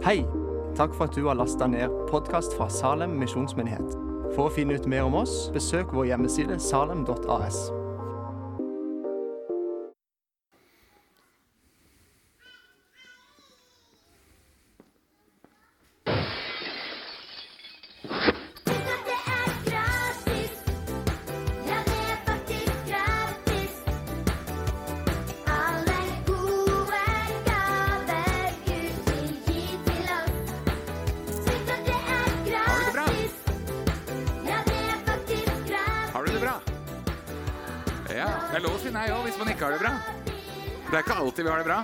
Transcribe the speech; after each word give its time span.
Hei! 0.00 0.26
Takk 0.76 0.94
for 0.96 1.04
at 1.04 1.16
du 1.16 1.26
har 1.26 1.34
lasta 1.36 1.66
ned 1.68 1.92
podkast 2.08 2.54
fra 2.56 2.70
Salem 2.72 3.18
misjonsmyndighet. 3.20 3.98
For 4.32 4.46
å 4.48 4.52
finne 4.54 4.78
ut 4.80 4.86
mer 4.88 5.04
om 5.04 5.18
oss, 5.20 5.50
besøk 5.52 5.92
vår 5.92 6.06
hjemmeside 6.08 6.56
salem.as. 6.56 7.58
Ja, 38.10 38.26
det 38.50 38.56
er 38.58 38.62
lov 38.64 38.74
å 38.74 38.78
si 38.82 38.90
nei 38.90 39.04
òg 39.14 39.22
hvis 39.28 39.36
man 39.38 39.48
ikke 39.52 39.68
har 39.68 39.76
det 39.76 39.82
bra. 39.84 39.92
Det 40.88 40.96
er 40.98 41.04
ikke 41.04 41.18
alltid 41.22 41.46
vi 41.46 41.50
har 41.52 41.60
det 41.60 41.66
bra. 41.68 41.76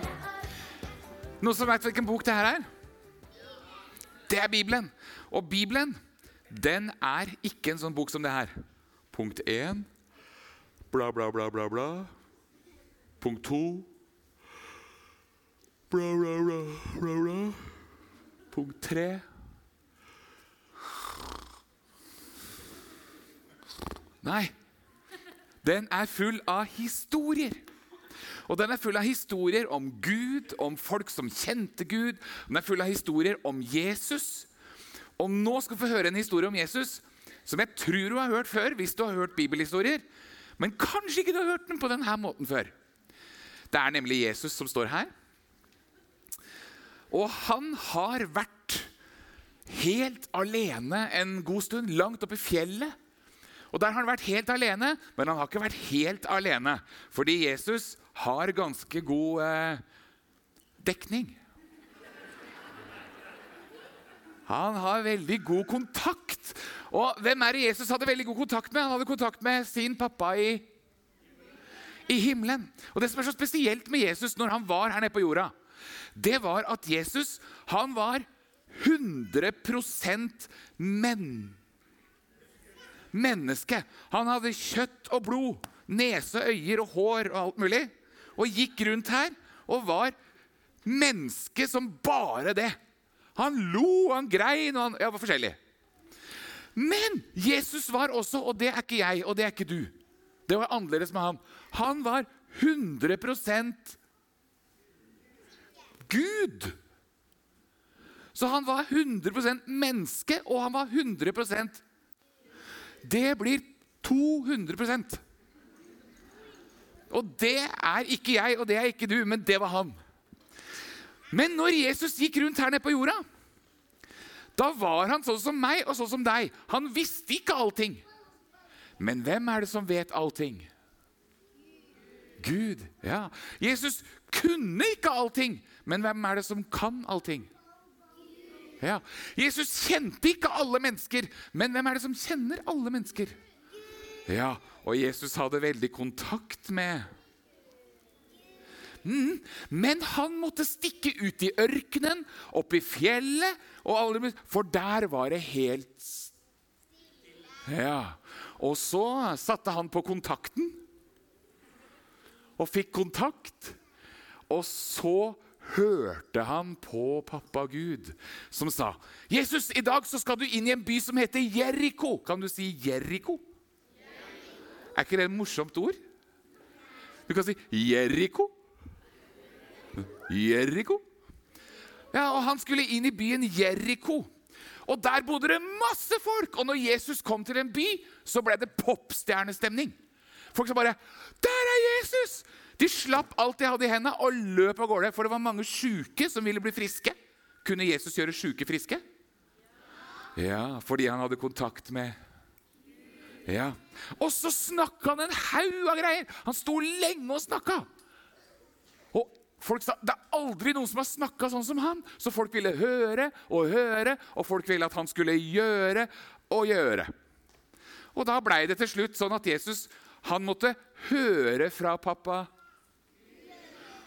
Noen 1.39 1.55
som 1.55 1.69
veit 1.71 1.87
hvilken 1.87 2.09
bok 2.09 2.25
det 2.27 2.35
her 2.35 2.49
er? 2.57 2.65
Det 4.27 4.41
er 4.43 4.51
Bibelen. 4.51 4.89
Og 5.31 5.47
Bibelen, 5.47 5.95
den 6.51 6.91
er 6.99 7.31
ikke 7.47 7.77
en 7.77 7.79
sånn 7.85 7.95
bok 7.95 8.11
som 8.11 8.27
det 8.27 8.35
her. 8.35 8.51
Punkt 9.15 9.45
1 9.47 9.85
bla, 10.91 11.13
bla, 11.15 11.31
bla, 11.31 11.47
bla, 11.55 11.69
bla. 11.71 11.87
Punkt 13.23 13.47
2 13.47 13.63
bla, 15.95 16.11
bla, 16.19 16.37
bla, 16.43 16.61
bla, 16.99 17.17
bla. 17.23 17.41
Punkt 18.51 18.83
3 18.91 19.09
Nei. 24.27 24.66
Den 25.67 25.89
er 25.91 26.07
full 26.07 26.39
av 26.49 26.65
historier. 26.77 27.55
Og 28.47 28.59
den 28.61 28.71
er 28.71 28.81
full 28.81 28.97
av 28.99 29.07
historier 29.07 29.67
om 29.75 29.89
Gud, 30.03 30.55
om 30.63 30.77
folk 30.79 31.11
som 31.11 31.31
kjente 31.31 31.85
Gud. 31.89 32.21
Den 32.47 32.61
er 32.61 32.67
full 32.67 32.83
av 32.83 32.91
historier 32.91 33.41
om 33.47 33.59
Jesus. 33.63 34.47
Og 35.19 35.31
nå 35.33 35.59
skal 35.65 35.77
vi 35.77 35.83
få 35.83 35.91
høre 35.91 36.13
en 36.13 36.19
historie 36.19 36.49
om 36.49 36.59
Jesus 36.59 37.01
som 37.47 37.63
jeg 37.63 37.77
tror 37.79 38.11
du 38.11 38.17
har 38.19 38.33
hørt 38.33 38.51
før 38.51 38.75
hvis 38.75 38.95
du 38.99 39.05
har 39.07 39.15
hørt 39.15 39.37
bibelhistorier. 39.39 40.03
Men 40.59 40.75
kanskje 40.79 41.23
ikke 41.23 41.35
du 41.35 41.41
har 41.43 41.53
hørt 41.55 41.69
den 41.69 41.79
på 41.79 41.91
denne 41.91 42.17
måten 42.19 42.49
før. 42.49 42.69
Det 43.71 43.81
er 43.81 43.95
nemlig 43.95 44.25
Jesus 44.25 44.55
som 44.57 44.69
står 44.71 44.91
her. 44.91 45.11
Og 47.15 47.31
han 47.47 47.71
har 47.93 48.27
vært 48.35 48.81
helt 49.83 50.27
alene 50.35 51.07
en 51.15 51.39
god 51.47 51.63
stund, 51.67 51.93
langt 51.95 52.23
oppe 52.27 52.39
i 52.39 52.41
fjellet. 52.41 53.06
Og 53.73 53.81
Der 53.81 53.91
har 53.91 54.01
han 54.01 54.09
vært 54.09 54.27
helt 54.29 54.51
alene, 54.51 54.95
men 55.17 55.29
han 55.29 55.39
har 55.39 55.49
ikke 55.49 55.65
vært 55.65 55.81
helt 55.91 56.29
alene. 56.31 56.79
Fordi 57.11 57.47
Jesus 57.47 57.97
har 58.23 58.55
ganske 58.57 59.01
god 59.05 59.43
eh, 59.45 59.83
dekning. 60.87 61.35
Han 64.47 64.79
har 64.79 65.03
veldig 65.03 65.41
god 65.45 65.67
kontakt. 65.67 66.53
Og 66.95 67.19
hvem 67.23 67.43
er 67.43 67.57
det 67.57 67.67
Jesus 67.67 67.91
hadde 67.91 68.07
veldig 68.07 68.29
god 68.29 68.37
kontakt 68.45 68.73
med? 68.73 68.83
Han 68.85 68.95
hadde 68.95 69.09
kontakt 69.09 69.43
med 69.43 69.67
sin 69.67 69.97
pappa 69.99 70.37
i, 70.39 70.61
i 72.07 72.21
himmelen. 72.29 72.69
Og 72.95 73.03
Det 73.03 73.11
som 73.11 73.21
er 73.21 73.27
så 73.27 73.35
spesielt 73.35 73.91
med 73.91 74.07
Jesus 74.07 74.39
når 74.39 74.55
han 74.55 74.69
var 74.69 74.95
her 74.95 75.03
nede 75.03 75.15
på 75.15 75.25
jorda, 75.25 75.51
det 76.15 76.39
var 76.43 76.65
at 76.71 76.87
Jesus 76.89 77.41
han 77.75 77.95
var 77.97 78.23
100% 78.87 80.49
menn 80.79 81.57
menneske. 83.17 83.81
Han 84.13 84.29
hadde 84.31 84.55
kjøtt 84.57 85.11
og 85.15 85.25
blod, 85.27 85.69
nese, 85.87 86.43
øyer 86.53 86.83
og 86.85 86.95
hår 86.95 87.31
og 87.33 87.39
alt 87.43 87.61
mulig. 87.65 87.83
Og 88.37 88.51
gikk 88.53 88.85
rundt 88.89 89.11
her 89.13 89.31
og 89.67 89.87
var 89.89 90.17
menneske 90.87 91.67
som 91.71 91.89
bare 92.05 92.55
det. 92.57 92.71
Han 93.41 93.59
lo, 93.73 94.13
han 94.15 94.29
grein 94.31 94.77
og 94.77 94.83
han 94.83 94.99
ja, 95.01 95.11
var 95.13 95.21
forskjellig. 95.21 95.53
Men 96.77 97.23
Jesus 97.33 97.89
var 97.93 98.13
også, 98.13 98.43
og 98.45 98.59
det 98.61 98.69
er 98.69 98.83
ikke 98.83 99.01
jeg, 99.01 99.23
og 99.25 99.37
det 99.37 99.47
er 99.47 99.53
ikke 99.53 99.69
du. 99.69 99.81
Det 100.47 100.59
var 100.61 100.73
annerledes 100.77 101.13
med 101.13 101.25
han. 101.25 101.39
Han 101.81 102.03
var 102.05 102.27
100% 102.61 103.97
Gud. 106.09 106.69
Så 108.37 108.47
han 108.47 108.67
var 108.67 108.85
100% 108.85 109.65
menneske, 109.67 110.41
og 110.45 110.63
han 110.63 110.75
var 110.77 110.93
100 110.93 111.33
det 113.13 113.37
blir 113.39 113.63
200% 114.07 115.17
Og 117.11 117.31
det 117.41 117.59
er 117.63 118.11
ikke 118.13 118.37
jeg, 118.37 118.59
og 118.59 118.67
det 118.69 118.77
er 118.77 118.91
ikke 118.91 119.09
du, 119.09 119.25
men 119.25 119.43
det 119.47 119.61
var 119.63 119.71
han. 119.73 119.95
Men 121.31 121.57
når 121.59 121.75
Jesus 121.75 122.19
gikk 122.19 122.39
rundt 122.43 122.59
her 122.59 122.71
nede 122.71 122.83
på 122.83 122.93
jorda, 122.95 123.15
da 124.59 124.71
var 124.75 125.11
han 125.11 125.25
sånn 125.25 125.41
som 125.41 125.59
meg 125.59 125.85
og 125.87 125.97
sånn 125.99 126.11
som 126.11 126.25
deg. 126.25 126.53
Han 126.73 126.89
visste 126.93 127.37
ikke 127.37 127.57
allting. 127.57 127.99
Men 128.99 129.21
hvem 129.25 129.51
er 129.53 129.65
det 129.65 129.71
som 129.71 129.87
vet 129.87 130.15
allting? 130.17 130.59
Gud. 132.47 132.85
ja. 133.03 133.27
Jesus 133.61 134.03
kunne 134.33 134.87
ikke 134.95 135.11
allting, 135.11 135.59
men 135.85 136.05
hvem 136.05 136.25
er 136.25 136.39
det 136.39 136.47
som 136.47 136.63
kan 136.73 137.05
allting? 137.09 137.47
Ja. 138.85 139.01
Jesus 139.39 139.73
kjente 139.87 140.33
ikke 140.33 140.51
alle 140.53 140.81
mennesker, 140.85 141.29
men 141.57 141.73
hvem 141.73 141.89
er 141.89 141.97
det 141.97 142.05
som 142.05 142.17
kjenner 142.17 142.63
alle 142.69 142.93
mennesker? 142.93 143.31
Ja, 144.27 144.57
Og 144.87 144.99
Jesus 144.99 145.35
hadde 145.39 145.63
veldig 145.63 145.89
kontakt 145.95 146.71
med 146.75 147.03
mm, 149.03 149.39
Men 149.71 150.03
han 150.15 150.37
måtte 150.39 150.67
stikke 150.67 151.15
ut 151.23 151.43
i 151.47 151.53
ørkenen, 151.59 152.25
opp 152.55 152.75
i 152.75 152.83
fjellet, 152.83 153.59
og 153.87 153.99
alle, 153.99 154.33
for 154.47 154.67
der 154.67 155.09
var 155.11 155.31
det 155.31 155.43
helt 155.53 156.13
Ja. 157.71 158.19
Og 158.63 158.77
så 158.79 159.35
satte 159.39 159.75
han 159.75 159.89
på 159.91 160.03
kontakten 160.07 160.71
og 162.57 162.71
fikk 162.71 162.93
kontakt. 162.95 163.75
Og 164.49 164.63
så 164.65 165.35
hørte 165.75 166.45
han 166.47 166.75
på 166.81 167.21
pappa 167.27 167.67
Gud, 167.71 168.13
som 168.51 168.71
sa 168.71 168.93
Jesus, 169.31 169.71
i 169.75 169.83
dag 169.85 170.07
skal 170.07 170.39
du 170.39 170.47
inn 170.47 170.69
i 170.69 170.75
en 170.75 170.85
by 170.85 170.99
som 171.03 171.19
heter 171.19 171.43
Jeriko. 171.43 172.17
Kan 172.23 172.41
du 172.41 172.49
si 172.49 172.71
Jeriko? 172.85 173.39
Er 174.97 175.05
ikke 175.05 175.19
det 175.21 175.27
et 175.29 175.35
morsomt 175.35 175.77
ord? 175.79 175.99
Du 177.27 177.35
kan 177.35 177.45
si 177.45 177.57
Jeriko. 177.75 178.49
Jeriko. 180.31 181.01
Ja, 182.15 182.31
og 182.33 182.43
Han 182.47 182.59
skulle 182.59 182.87
inn 182.87 183.05
i 183.05 183.15
byen 183.15 183.45
Jeriko. 183.45 184.23
Og 184.87 185.03
Der 185.03 185.23
bodde 185.27 185.51
det 185.51 185.61
masse 185.61 186.15
folk. 186.23 186.59
Og 186.59 186.67
når 186.67 186.79
Jesus 186.79 187.23
kom 187.23 187.45
til 187.45 187.59
en 187.59 187.73
by, 187.73 187.87
så 188.25 188.43
ble 188.43 188.57
det 188.57 188.71
popstjernestemning. 188.79 189.93
Folk 190.55 190.69
sa 190.69 190.75
bare 190.75 190.95
'Der 191.43 191.67
er 191.75 191.81
Jesus!' 191.89 192.45
De 192.77 192.89
slapp 192.93 193.33
alt 193.41 193.59
de 193.61 193.69
hadde 193.69 193.87
i 193.87 193.91
hendene, 193.91 194.13
og 194.21 194.37
løp 194.57 194.81
av 194.85 194.91
gårde. 194.91 195.13
For 195.17 195.25
det 195.25 195.33
var 195.33 195.43
mange 195.43 195.65
sjuke 195.67 196.29
som 196.33 196.45
ville 196.45 196.61
bli 196.63 196.75
friske. 196.77 197.15
Kunne 197.67 197.89
Jesus 197.89 198.17
gjøre 198.19 198.35
sjuke 198.37 198.67
friske? 198.69 198.99
Ja, 200.37 200.77
fordi 200.85 201.09
han 201.09 201.23
hadde 201.23 201.41
kontakt 201.41 201.91
med 201.91 202.13
Ja. 203.47 203.71
Og 204.19 204.29
så 204.35 204.51
snakka 204.51 205.15
han 205.15 205.21
en 205.25 205.37
haug 205.39 205.89
av 205.89 206.01
greier. 206.01 206.25
Han 206.45 206.55
sto 206.55 206.81
lenge 206.83 207.31
og 207.31 207.41
snakka. 207.41 207.77
Og 209.15 209.31
folk 209.63 209.85
sa 209.87 209.95
det 210.03 210.13
er 210.13 210.35
aldri 210.37 210.75
noen 210.75 210.89
som 210.91 210.99
har 210.99 211.07
snakka 211.07 211.49
sånn 211.53 211.65
som 211.65 211.79
han. 211.81 212.03
Så 212.19 212.35
folk 212.35 212.53
ville 212.53 212.75
høre 212.77 213.31
og 213.47 213.71
høre, 213.71 214.17
og 214.35 214.49
folk 214.49 214.67
ville 214.69 214.85
at 214.85 214.99
han 214.99 215.07
skulle 215.09 215.39
gjøre 215.39 216.09
og 216.53 216.67
gjøre. 216.69 217.07
Og 218.19 218.27
da 218.27 218.41
blei 218.43 218.65
det 218.67 218.81
til 218.83 218.91
slutt 218.91 219.17
sånn 219.17 219.35
at 219.37 219.47
Jesus 219.47 219.87
han 220.27 220.45
måtte 220.45 220.75
høre 221.09 221.71
fra 221.71 221.95
pappa 222.03 222.43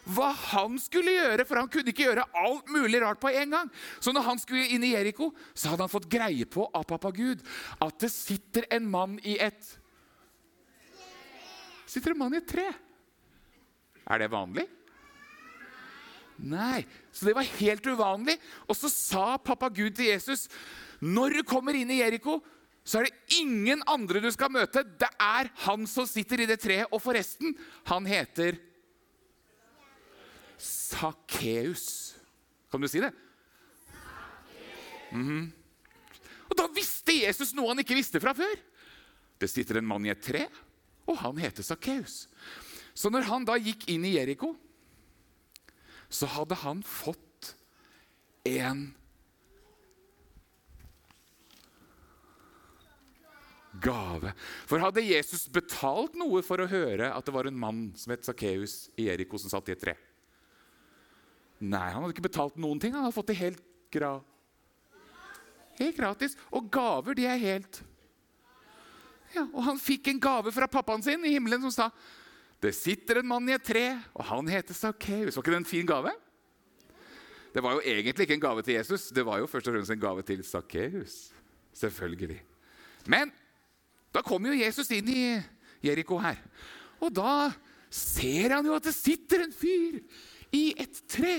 hva 0.10 0.30
han 0.52 0.78
skulle 0.82 1.14
gjøre, 1.14 1.46
for 1.48 1.62
han 1.62 1.70
kunne 1.72 1.94
ikke 1.94 2.08
gjøre 2.08 2.28
alt 2.42 2.72
mulig 2.74 3.02
rart 3.04 3.22
på 3.22 3.32
en 3.32 3.56
gang. 3.56 3.70
Så 4.02 4.14
når 4.16 4.26
han 4.28 4.42
skulle 4.42 4.68
inn 4.74 4.86
i 4.86 4.94
Jeriko, 4.96 5.32
så 5.54 5.74
hadde 5.74 5.86
han 5.86 5.92
fått 5.92 6.10
greie 6.12 6.48
på 6.50 6.66
av 6.74 6.88
pappa 6.90 7.12
Gud 7.16 7.44
at 7.80 8.02
det 8.02 8.12
sitter 8.14 8.68
en 8.74 8.90
mann 8.90 9.20
i 9.24 9.38
et 9.42 9.76
Sitter 11.90 12.14
en 12.14 12.20
mann 12.20 12.36
i 12.36 12.38
et 12.38 12.46
tre. 12.46 12.68
Er 14.06 14.20
det 14.22 14.28
vanlig? 14.30 14.68
Nei. 16.38 16.84
Så 17.10 17.26
det 17.26 17.34
var 17.34 17.48
helt 17.58 17.88
uvanlig. 17.90 18.36
Og 18.70 18.78
så 18.78 18.92
sa 18.94 19.24
pappa 19.42 19.72
Gud 19.74 19.98
til 19.98 20.12
Jesus 20.12 20.46
når 21.02 21.40
du 21.40 21.48
kommer 21.48 21.74
inn 21.80 21.90
i 21.90 22.02
Jeriko, 22.04 22.38
så 22.84 23.00
er 23.00 23.08
det 23.08 23.38
ingen 23.40 23.82
andre 23.88 24.22
du 24.24 24.30
skal 24.34 24.52
møte. 24.52 24.84
Det 24.84 25.10
er 25.22 25.50
han 25.66 25.86
som 25.90 26.08
sitter 26.10 26.44
i 26.44 26.48
det 26.50 26.60
treet. 26.62 26.90
Og 26.94 27.02
forresten, 27.04 27.54
han 27.90 28.08
heter 28.10 28.58
Sakkeus. 30.60 32.16
Kan 32.72 32.84
du 32.84 32.90
si 32.92 33.02
det? 33.02 33.12
Og 36.50 36.58
da 36.58 36.68
visste 36.74 37.16
Jesus 37.16 37.54
noe 37.58 37.72
han 37.72 37.82
ikke 37.82 37.98
visste 37.98 38.22
fra 38.22 38.36
før. 38.38 38.56
Det 39.40 39.50
sitter 39.50 39.80
en 39.80 39.88
mann 39.88 40.06
i 40.06 40.12
et 40.12 40.22
tre, 40.22 40.46
og 41.08 41.18
han 41.24 41.40
heter 41.40 41.66
Sakkeus. 41.66 42.28
Så 42.94 43.12
når 43.14 43.30
han 43.30 43.48
da 43.48 43.56
gikk 43.56 43.88
inn 43.92 44.04
i 44.06 44.18
Jeriko, 44.18 44.54
så 46.12 46.28
hadde 46.28 46.58
han 46.60 46.82
fått 46.84 47.54
en 48.50 48.90
gave. 53.80 54.34
For 54.68 54.82
hadde 54.84 55.06
Jesus 55.06 55.46
betalt 55.54 56.18
noe 56.20 56.42
for 56.44 56.60
å 56.60 56.68
høre 56.70 57.14
at 57.14 57.26
det 57.26 57.36
var 57.36 57.48
en 57.48 57.60
mann 57.60 57.84
som 58.00 58.12
het 58.12 58.28
Sakkeus 58.28 58.90
i 59.00 59.08
Jeriko, 59.08 59.40
som 59.40 59.54
satt 59.54 59.70
i 59.72 59.78
et 59.78 59.84
tre? 59.86 59.96
Nei, 61.60 61.90
han 61.92 62.02
hadde 62.02 62.16
ikke 62.16 62.30
betalt 62.30 62.60
noen 62.60 62.80
ting. 62.80 62.94
Han 62.96 63.04
hadde 63.04 63.16
fått 63.16 63.32
det 63.32 63.40
helt, 63.42 63.64
gra 63.92 64.18
helt 65.80 65.98
gratis. 65.98 66.36
Og 66.56 66.70
gaver, 66.72 67.16
de 67.16 67.28
er 67.28 67.40
helt 67.40 67.82
ja, 69.36 69.46
Og 69.46 69.62
han 69.62 69.78
fikk 69.80 70.10
en 70.10 70.22
gave 70.22 70.52
fra 70.52 70.68
pappaen 70.72 71.04
sin 71.06 71.22
i 71.28 71.36
himmelen 71.36 71.62
som 71.68 71.74
sa 71.74 71.92
det 72.60 72.74
sitter 72.76 73.22
en 73.22 73.30
mann 73.30 73.46
i 73.48 73.54
et 73.56 73.64
tre, 73.64 73.86
og 74.12 74.26
han 74.28 74.50
heter 74.52 74.76
Sakkeus. 74.76 75.38
Var 75.38 75.44
ikke 75.46 75.54
det 75.54 75.60
en 75.62 75.68
fin 75.70 75.88
gave? 75.88 76.12
Det 77.54 77.62
var 77.64 77.78
jo 77.78 77.84
egentlig 77.88 78.26
ikke 78.26 78.36
en 78.36 78.42
gave 78.44 78.64
til 78.68 78.76
Jesus, 78.76 79.06
det 79.16 79.24
var 79.24 79.40
jo 79.40 79.48
først 79.48 79.70
og 79.70 79.78
fremst 79.78 79.94
en 79.96 80.02
gave 80.02 80.26
til 80.28 80.44
Sakkeus. 80.44 81.30
Selvfølgelig. 81.72 82.42
Men 83.08 83.32
da 84.12 84.20
kommer 84.26 84.52
jo 84.52 84.60
Jesus 84.60 84.92
inn 84.92 85.08
i 85.08 85.24
Jeriko 85.88 86.20
her. 86.20 86.42
Og 87.00 87.16
da 87.16 87.48
ser 87.88 88.58
han 88.58 88.68
jo 88.68 88.76
at 88.76 88.90
det 88.90 88.98
sitter 88.98 89.46
en 89.46 89.56
fyr 89.56 90.02
i 90.56 90.74
et 90.80 91.02
tre. 91.08 91.38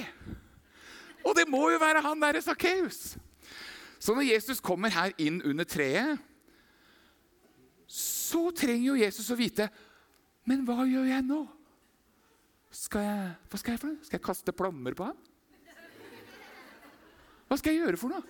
Og 1.26 1.34
det 1.36 1.46
må 1.50 1.66
jo 1.72 1.80
være 1.82 2.02
han 2.04 2.20
derre 2.22 2.42
Sakkeus. 2.42 3.16
Så 4.00 4.14
når 4.16 4.30
Jesus 4.30 4.62
kommer 4.64 4.92
her 4.94 5.12
inn 5.20 5.42
under 5.44 5.66
treet, 5.68 6.18
så 7.90 8.46
trenger 8.54 8.92
jo 8.92 9.00
Jesus 9.00 9.32
å 9.34 9.38
vite 9.38 9.66
Men 10.46 10.62
hva 10.64 10.84
gjør 10.86 11.08
jeg 11.10 11.24
nå? 11.26 11.40
Skal 12.70 13.02
jeg, 13.02 13.32
hva 13.50 13.58
skal 13.58 13.74
jeg 13.74 13.80
for 13.82 13.90
noe? 13.90 14.04
Skal 14.06 14.16
jeg 14.16 14.24
kaste 14.24 14.54
plommer 14.56 14.94
på 14.96 15.08
ham? 15.10 15.18
Hva 17.50 17.58
skal 17.58 17.74
jeg 17.74 17.82
gjøre 17.82 17.98
for 17.98 18.14
noe? 18.14 18.22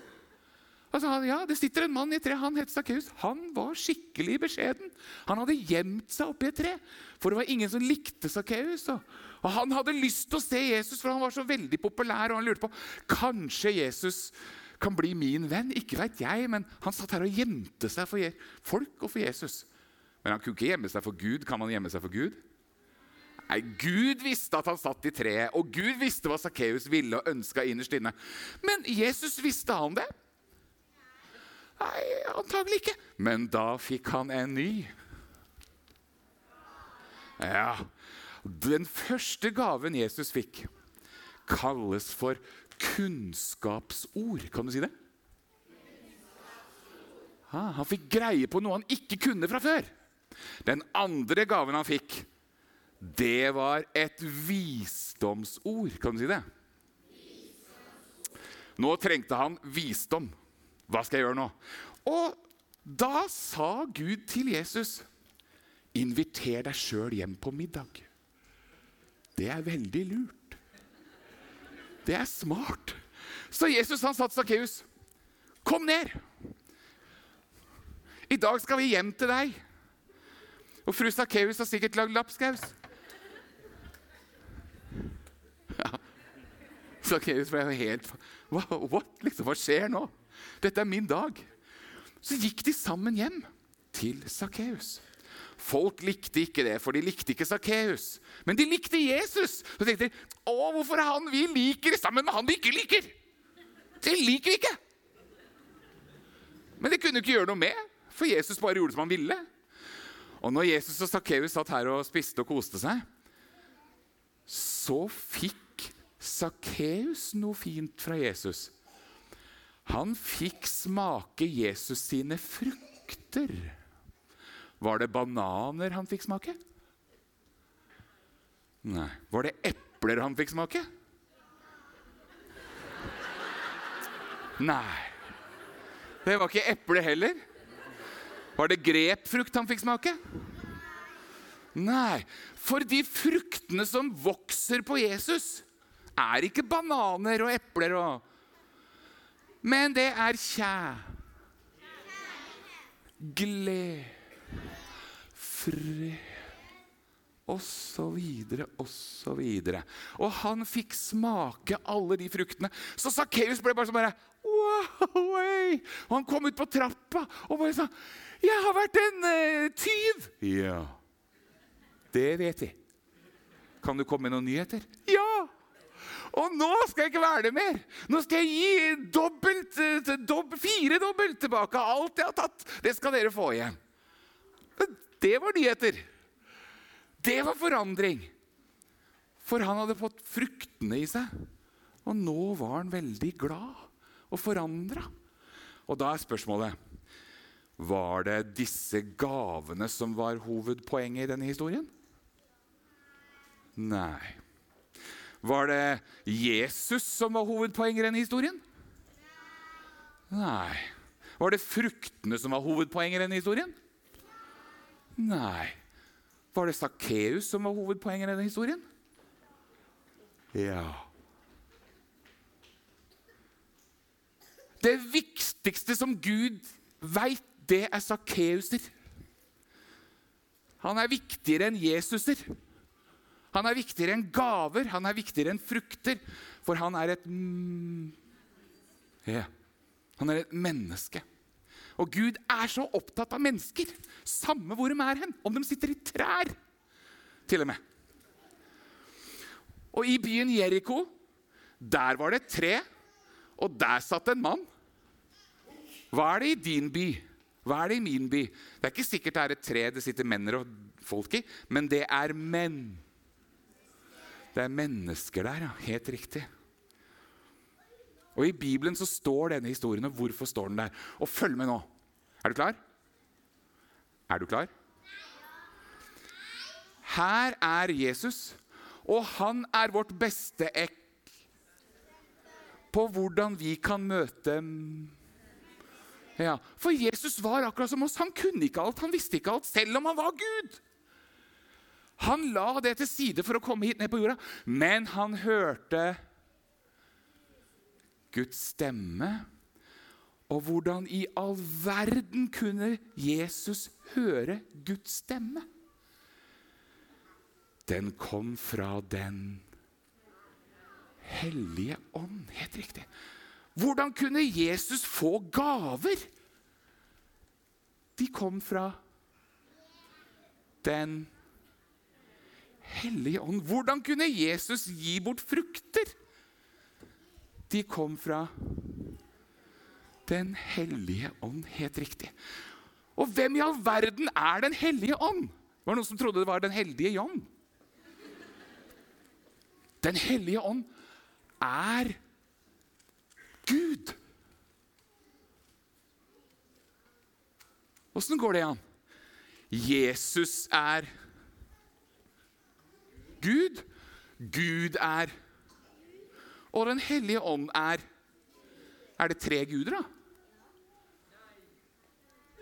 Altså, 0.90 1.06
han- 1.06 1.26
ja, 1.26 1.46
Det 1.46 1.56
sitter 1.56 1.84
en 1.84 1.92
mann 1.92 2.12
i 2.12 2.16
et 2.16 2.22
tre. 2.22 2.34
Han 2.34 2.56
het 2.56 2.70
Sakkeus. 2.70 3.10
Han 3.18 3.52
var 3.54 3.74
skikkelig 3.74 4.40
beskjeden. 4.40 4.90
Han 5.28 5.38
hadde 5.38 5.54
gjemt 5.64 6.10
seg 6.10 6.26
oppi 6.28 6.48
et 6.48 6.56
tre, 6.56 6.80
for 7.20 7.30
det 7.30 7.36
var 7.36 7.44
ingen 7.48 7.68
som 7.70 7.80
likte 7.80 8.28
Sakkeus. 8.28 8.88
Og, 8.88 9.00
og 9.40 9.52
han 9.54 9.72
hadde 9.72 9.96
lyst 9.96 10.28
til 10.28 10.40
å 10.40 10.44
se 10.44 10.60
Jesus, 10.60 11.00
for 11.00 11.12
han 11.12 11.22
var 11.22 11.32
så 11.34 11.44
veldig 11.48 11.80
populær. 11.80 12.32
Og 12.32 12.40
han 12.40 12.48
lurte 12.48 12.66
på 12.66 12.72
kanskje 13.10 13.78
Jesus 13.78 14.28
kan 14.80 14.96
bli 14.96 15.14
min 15.16 15.48
venn. 15.48 15.72
Ikke 15.76 15.98
veit 16.00 16.20
jeg, 16.20 16.48
men 16.52 16.66
han 16.84 16.96
satt 16.96 17.16
her 17.16 17.24
og 17.24 17.40
gjemte 17.40 17.88
seg 17.92 18.08
for 18.08 18.44
folk 18.66 19.04
og 19.04 19.12
for 19.12 19.22
Jesus. 19.22 19.62
Men 20.20 20.34
han 20.34 20.42
kunne 20.42 20.56
ikke 20.58 20.72
gjemme 20.72 20.92
seg 20.92 21.04
for 21.04 21.16
Gud. 21.16 21.44
Kan 21.48 21.60
man 21.62 21.72
gjemme 21.72 21.92
seg 21.92 22.04
for 22.04 22.12
Gud? 22.12 22.36
Nei, 23.50 23.58
Gud 23.80 24.22
visste 24.22 24.60
at 24.60 24.68
han 24.70 24.78
satt 24.78 25.06
i 25.08 25.10
treet, 25.14 25.56
og 25.58 25.72
Gud 25.74 25.96
visste 25.98 26.30
hva 26.30 26.36
Sakkeus 26.38 26.84
ville 26.90 27.18
og 27.18 27.30
ønska 27.32 27.64
innerst 27.66 27.96
inne. 27.96 28.12
Men 28.62 28.84
Jesus 28.86 29.40
visste 29.42 29.74
han 29.74 29.96
det? 29.98 30.06
Nei, 31.80 32.04
antagelig 32.36 32.82
ikke. 32.82 32.94
Men 33.18 33.48
da 33.50 33.72
fikk 33.80 34.12
han 34.14 34.30
en 34.36 34.54
ny. 34.54 34.70
Ja, 37.40 37.72
Den 38.44 38.86
første 38.88 39.50
gaven 39.52 39.98
Jesus 39.98 40.32
fikk, 40.32 40.64
kalles 41.50 42.08
for 42.16 42.38
kunnskapsord. 42.80 44.46
Kan 44.52 44.68
du 44.68 44.74
si 44.74 44.82
det? 44.82 44.90
Ah, 47.50 47.72
han 47.80 47.88
fikk 47.88 48.06
greie 48.12 48.46
på 48.46 48.62
noe 48.62 48.78
han 48.78 48.86
ikke 48.92 49.18
kunne 49.28 49.48
fra 49.50 49.60
før. 49.62 49.86
Den 50.64 50.84
andre 50.96 51.44
gaven 51.50 51.74
han 51.74 51.86
fikk, 51.86 52.22
det 53.00 53.50
var 53.56 53.84
et 53.96 54.22
visdomsord. 54.22 55.96
Kan 56.00 56.16
du 56.16 56.22
si 56.22 56.30
det? 56.30 56.40
Nå 58.80 58.94
trengte 59.00 59.36
han 59.36 59.58
visdom. 59.64 60.30
Hva 60.90 61.02
skal 61.04 61.20
jeg 61.20 61.26
gjøre 61.26 61.40
nå? 61.40 61.48
Og 62.08 62.36
da 62.84 63.26
sa 63.28 63.84
Gud 63.84 64.24
til 64.30 64.54
Jesus, 64.54 65.00
inviter 65.92 66.64
deg 66.64 66.76
sjøl 66.76 67.18
hjem 67.18 67.34
på 67.36 67.52
middag. 67.52 68.00
Det 69.40 69.48
er 69.48 69.62
veldig 69.64 70.04
lurt. 70.04 70.56
Det 72.04 72.14
er 72.14 72.26
smart. 72.28 72.92
Så 73.50 73.70
Jesus 73.72 74.02
han 74.04 74.14
sa 74.14 74.26
til 74.28 74.36
Sakkeus, 74.36 74.74
kom 75.64 75.86
ned. 75.88 76.12
I 78.30 78.36
dag 78.36 78.60
skal 78.60 78.82
vi 78.82 78.90
hjem 78.92 79.14
til 79.16 79.32
deg. 79.32 79.54
Og 80.84 80.94
fru 80.94 81.08
Sakkeus 81.10 81.58
har 81.62 81.68
sikkert 81.70 81.96
lagd 81.96 82.12
lapskaus. 82.12 82.66
Ja. 85.78 85.90
Sakkeus 87.00 87.48
ble 87.48 87.64
helt 87.80 88.12
hva, 88.50 88.66
what? 88.92 89.08
Liksom, 89.24 89.46
hva 89.48 89.56
skjer 89.56 89.88
nå? 89.88 90.04
Dette 90.60 90.84
er 90.84 90.88
min 90.88 91.08
dag. 91.08 91.38
Så 92.20 92.36
gikk 92.36 92.60
de 92.66 92.76
sammen 92.76 93.16
hjem 93.16 93.40
til 93.96 94.20
Sakkeus. 94.28 94.98
Folk 95.60 96.00
likte 96.06 96.42
ikke 96.42 96.64
det, 96.64 96.78
for 96.80 96.96
de 96.96 97.02
likte 97.04 97.34
ikke 97.34 97.46
Sakkeus. 97.48 98.14
Men 98.48 98.56
de 98.58 98.64
likte 98.68 98.98
Jesus. 98.98 99.60
Så 99.76 99.84
tenkte 99.84 100.08
de 100.08 100.24
å, 100.48 100.70
hvorfor 100.74 101.00
er 101.00 101.10
han 101.10 101.28
vi 101.32 101.44
liker 101.52 101.98
sammen 102.00 102.24
med 102.26 102.34
han 102.34 102.48
vi 102.48 102.56
ikke 102.56 102.72
liker? 102.74 103.08
Det 104.00 104.16
liker 104.16 104.54
vi 104.54 104.58
ikke. 104.58 104.74
Men 106.80 106.94
det 106.94 107.00
kunne 107.02 107.20
ikke 107.20 107.34
gjøre 107.34 107.50
noe 107.50 107.60
med, 107.60 107.80
for 108.16 108.28
Jesus 108.30 108.60
bare 108.60 108.80
gjorde 108.80 108.96
som 108.96 109.04
han 109.04 109.12
ville. 109.12 109.36
Og 110.40 110.52
når 110.56 110.70
Jesus 110.70 111.02
og 111.04 111.10
Sakkeus 111.10 111.52
satt 111.52 111.72
her 111.74 111.90
og 111.92 112.06
spiste 112.08 112.40
og 112.40 112.48
koste 112.48 112.80
seg, 112.80 113.02
så 114.48 115.04
fikk 115.12 115.90
Sakkeus 116.20 117.30
noe 117.38 117.56
fint 117.56 118.00
fra 118.00 118.16
Jesus. 118.18 118.70
Han 119.92 120.14
fikk 120.16 120.64
smake 120.68 121.44
Jesus 121.48 122.02
sine 122.08 122.38
frukter. 122.40 123.52
Var 124.80 125.02
det 125.02 125.10
bananer 125.12 125.92
han 125.92 126.08
fikk 126.08 126.24
smake? 126.24 126.54
Nei. 128.88 129.10
Var 129.28 129.46
det 129.46 129.52
epler 129.72 130.22
han 130.24 130.36
fikk 130.38 130.54
smake? 130.54 130.80
Nei. 134.64 135.00
Det 136.24 136.36
var 136.36 136.48
ikke 136.48 136.68
eple 136.72 137.02
heller. 137.04 137.34
Var 138.56 138.72
det 138.72 138.80
grepfrukt 138.84 139.56
han 139.56 139.68
fikk 139.68 139.82
smake? 139.84 140.14
Nei. 141.76 142.22
For 142.56 142.84
de 142.84 143.02
fruktene 143.04 143.84
som 143.88 144.08
vokser 144.24 144.84
på 144.84 144.98
Jesus, 145.00 145.60
er 146.16 146.48
ikke 146.48 146.64
bananer 146.66 147.44
og 147.46 147.52
epler 147.52 147.96
og 148.00 148.26
Men 149.60 149.92
det 149.92 150.08
er 150.16 150.38
kjæ. 150.40 150.96
Gled. 153.36 154.19
Fred. 155.60 156.18
Og 157.50 157.58
så 157.64 158.06
videre, 158.14 158.68
og 158.78 158.86
så 158.88 159.34
videre. 159.34 159.82
Og 160.22 160.30
han 160.44 160.62
fikk 160.68 160.94
smake 160.94 161.80
alle 161.90 162.18
de 162.20 162.28
fruktene. 162.30 162.70
Så 162.94 163.10
Sakkeus 163.10 163.62
ble 163.64 163.74
bare 163.74 163.88
sånn 163.88 163.96
bare 163.96 164.12
wow, 164.46 165.34
hey. 165.34 165.80
Og 166.08 166.14
han 166.14 166.26
kom 166.28 166.46
ut 166.46 166.56
på 166.56 166.68
trappa 166.70 167.24
og 167.48 167.58
bare 167.58 167.74
sa 167.76 167.88
'Jeg 168.40 168.62
har 168.64 168.72
vært 168.72 168.96
en 168.96 169.18
uh, 169.26 169.66
tyv'. 169.76 170.28
Ja. 170.40 170.86
Det 172.12 172.38
vet 172.38 172.62
vi. 172.62 172.70
Kan 173.82 173.96
du 173.96 174.04
komme 174.04 174.28
med 174.28 174.32
noen 174.32 174.46
nyheter? 174.46 174.80
Ja! 175.08 175.48
Og 176.38 176.54
nå 176.54 176.70
skal 176.88 177.04
jeg 177.04 177.12
ikke 177.12 177.26
være 177.26 177.42
det 177.48 177.54
mer. 177.54 177.78
Nå 178.08 178.22
skal 178.22 178.44
jeg 178.44 178.48
gi 178.54 179.10
dobbelt, 179.10 179.74
fire 180.62 180.98
dobbelt 181.02 181.40
tilbake. 181.42 181.78
Alt 181.78 182.18
jeg 182.18 182.28
har 182.30 182.36
tatt, 182.38 182.66
det 182.84 182.94
skal 182.96 183.12
dere 183.12 183.32
få 183.34 183.50
igjen. 183.56 183.76
Det 185.20 185.36
var 185.38 185.52
nyheter. 185.56 185.96
Det 187.20 187.40
var 187.44 187.58
forandring. 187.58 188.22
For 189.44 189.60
han 189.60 189.82
hadde 189.82 189.98
fått 189.98 190.20
fruktene 190.24 191.00
i 191.02 191.08
seg. 191.10 191.28
Og 192.08 192.16
nå 192.16 192.54
var 192.58 192.78
han 192.78 192.92
veldig 192.92 193.32
glad 193.40 193.82
og 194.30 194.40
forandra. 194.40 195.04
Og 195.90 195.98
da 196.00 196.14
er 196.14 196.22
spørsmålet 196.22 196.88
Var 197.80 198.24
det 198.28 198.54
disse 198.56 199.00
gavene 199.18 199.88
som 199.88 200.14
var 200.16 200.40
hovedpoenget 200.44 201.24
i 201.24 201.30
denne 201.32 201.48
historien? 201.48 201.86
Nei. 203.76 204.20
Var 205.40 205.70
det 205.70 205.84
Jesus 206.28 207.04
som 207.04 207.36
var 207.36 207.48
hovedpoenget 207.48 208.02
i 208.02 208.06
denne 208.08 208.20
historien? 208.20 208.58
Nei. 210.30 210.76
Var 211.40 211.54
det 211.54 211.62
fruktene 211.64 212.36
som 212.38 212.52
var 212.52 212.64
hovedpoenget 212.64 213.16
i 213.16 213.24
denne 213.24 213.40
historien? 213.40 213.72
Nei. 215.16 215.66
Var 216.54 216.66
det 216.66 216.76
Sakkeus 216.78 217.50
som 217.50 217.64
var 217.64 217.74
hovedpoenget 217.74 218.28
i 218.28 218.30
denne 218.32 218.46
historien? 218.46 218.80
Ja. 220.54 220.84
Det 224.82 224.96
viktigste 225.12 225.94
som 225.96 226.16
Gud 226.16 226.58
veit, 227.00 227.44
det 227.68 227.86
er 227.86 228.02
Sakkeuser. 228.02 228.82
Han 230.82 230.98
er 230.98 231.10
viktigere 231.12 231.68
enn 231.70 231.78
Jesuser. 231.78 232.40
Han 233.54 233.66
er 233.66 233.76
viktigere 233.76 234.14
enn 234.16 234.28
gaver, 234.32 234.88
han 234.90 235.06
er 235.06 235.16
viktigere 235.16 235.52
enn 235.54 235.62
frukter. 235.62 236.18
For 236.66 236.78
han 236.80 236.96
er 236.98 237.14
et 237.14 237.26
mm, 237.26 238.10
yeah. 239.28 239.48
Han 240.20 240.32
er 240.32 240.42
et 240.42 240.52
menneske. 240.52 241.22
Og 242.00 242.08
Gud 242.08 242.38
er 242.48 242.70
så 242.72 242.86
opptatt 242.96 243.34
av 243.36 243.42
mennesker, 243.44 243.90
samme 244.24 244.76
hvor 244.76 244.92
de 244.92 244.96
er 245.04 245.22
hen. 245.24 245.34
Om 245.44 245.58
de 245.58 245.64
sitter 245.68 245.92
i 245.92 245.98
trær, 246.00 246.52
til 247.50 247.64
og 247.64 247.68
med. 247.72 247.88
Og 249.90 250.06
i 250.06 250.16
byen 250.22 250.52
Jeriko, 250.54 251.02
der 251.80 252.16
var 252.20 252.32
det 252.32 252.44
et 252.44 252.52
tre, 252.54 252.74
og 253.60 253.74
der 253.76 254.00
satt 254.04 254.30
en 254.32 254.44
mann. 254.44 254.62
Hva 256.14 256.36
er 256.36 256.44
det 256.44 256.52
i 256.54 256.62
din 256.70 256.88
by? 256.92 257.08
Hva 257.66 257.82
er 257.84 257.92
det 257.92 257.98
i 258.00 258.04
min 258.04 258.30
by? 258.30 258.44
Det 258.48 258.88
er 258.88 258.94
ikke 258.94 259.06
sikkert 259.06 259.36
det 259.36 259.42
er 259.42 259.54
et 259.54 259.66
tre 259.66 259.82
det 259.94 260.02
sitter 260.04 260.26
menn 260.26 260.48
og 260.56 260.70
folk 261.04 261.36
i, 261.36 261.42
men 261.68 261.90
det 261.90 262.04
er 262.06 262.32
menn. 262.34 262.80
Det 264.54 264.64
er 264.64 264.72
mennesker 264.72 265.46
der, 265.46 265.68
ja. 265.68 265.74
Helt 265.84 266.08
riktig. 266.10 266.42
Og 268.38 268.46
I 268.46 268.56
Bibelen 268.56 268.96
så 268.98 269.06
står 269.06 269.56
denne 269.56 269.70
historien, 269.70 270.06
og 270.08 270.14
hvorfor 270.16 270.48
står 270.48 270.70
den 270.70 270.82
der? 270.82 270.94
Og 271.20 271.28
følg 271.28 271.58
med 271.58 271.68
nå. 271.70 271.78
Er 272.44 272.52
du 272.52 272.56
klar? 272.56 272.76
Er 274.30 274.38
du 274.38 274.46
klar? 274.46 274.68
Her 277.16 277.56
er 277.58 277.90
Jesus, 277.90 278.54
og 279.04 279.24
han 279.36 279.64
er 279.74 279.90
vårt 279.92 280.12
beste 280.18 280.68
ekk 280.70 280.96
på 282.94 283.06
hvordan 283.14 283.56
vi 283.58 283.74
kan 283.78 284.02
møte 284.02 284.56
ja, 286.40 286.56
For 286.80 286.94
Jesus 286.94 287.36
var 287.42 287.66
akkurat 287.66 287.90
som 287.92 288.02
oss. 288.06 288.16
Han 288.18 288.32
kunne 288.32 288.64
ikke 288.64 288.80
alt, 288.82 289.02
han 289.02 289.12
visste 289.12 289.36
ikke 289.36 289.58
alt, 289.58 289.68
selv 289.68 289.98
om 289.98 290.08
han 290.08 290.16
var 290.16 290.32
Gud. 290.38 290.78
Han 292.24 292.50
la 292.54 292.80
det 292.84 292.96
til 293.00 293.08
side 293.08 293.44
for 293.44 293.58
å 293.58 293.64
komme 293.64 293.88
hit 293.88 294.00
ned 294.00 294.10
på 294.12 294.20
jorda, 294.20 294.36
men 294.64 295.08
han 295.12 295.36
hørte 295.42 296.14
Guds 298.32 298.60
stemme. 298.72 299.30
Og 300.50 300.60
hvordan 300.66 301.06
i 301.06 301.26
all 301.38 301.54
verden 301.84 302.48
kunne 302.50 302.98
Jesus 303.16 303.90
høre 304.14 304.60
Guds 304.86 305.10
stemme? 305.22 305.62
Den 307.88 308.12
kom 308.18 308.56
fra 308.56 309.00
Den 309.00 309.62
hellige 311.22 311.96
ånd. 312.14 312.48
Helt 312.50 312.76
riktig. 312.76 313.06
Hvordan 313.74 314.12
kunne 314.12 314.42
Jesus 314.42 315.04
få 315.06 315.38
gaver? 315.52 316.26
De 318.18 318.26
kom 318.26 318.60
fra 318.60 318.90
Den 320.84 321.28
hellige 322.80 323.40
ånd. 323.40 323.62
Hvordan 323.62 324.02
kunne 324.02 324.26
Jesus 324.26 324.86
gi 324.86 325.20
bort 325.20 325.40
frukter? 325.40 326.14
De 327.72 327.82
kom 327.82 328.18
fra 328.18 328.46
Den 328.56 328.89
hellige 330.54 331.30
ånd. 331.42 331.64
Helt 331.76 331.98
riktig. 331.98 332.30
Og 333.20 333.28
hvem 333.34 333.56
i 333.58 333.62
all 333.64 333.76
verden 333.84 334.30
er 334.34 334.60
Den 334.64 334.74
hellige 334.74 335.16
ånd? 335.20 335.48
Var 335.84 335.94
det 335.94 336.00
noen 336.00 336.08
som 336.08 336.18
trodde 336.20 336.40
det 336.40 336.48
var 336.48 336.62
Den 336.62 336.74
heldige 336.74 337.14
John? 337.16 337.40
Den 340.00 340.16
hellige 340.16 340.60
ånd 340.60 340.84
er 341.60 342.14
Gud. 343.68 344.14
Åssen 348.16 348.40
går 348.40 348.56
det 348.56 348.62
an? 348.64 348.80
Jesus 349.70 350.68
er 350.72 351.06
Gud. 353.44 353.84
Gud 354.40 354.96
er 354.96 355.28
Og 356.72 356.86
Den 356.86 356.98
hellige 356.98 357.42
ånd 357.42 357.68
er 357.74 358.00
Er 359.20 359.28
det 359.28 359.38
tre 359.38 359.66
guder, 359.68 360.00
da? 360.00 360.19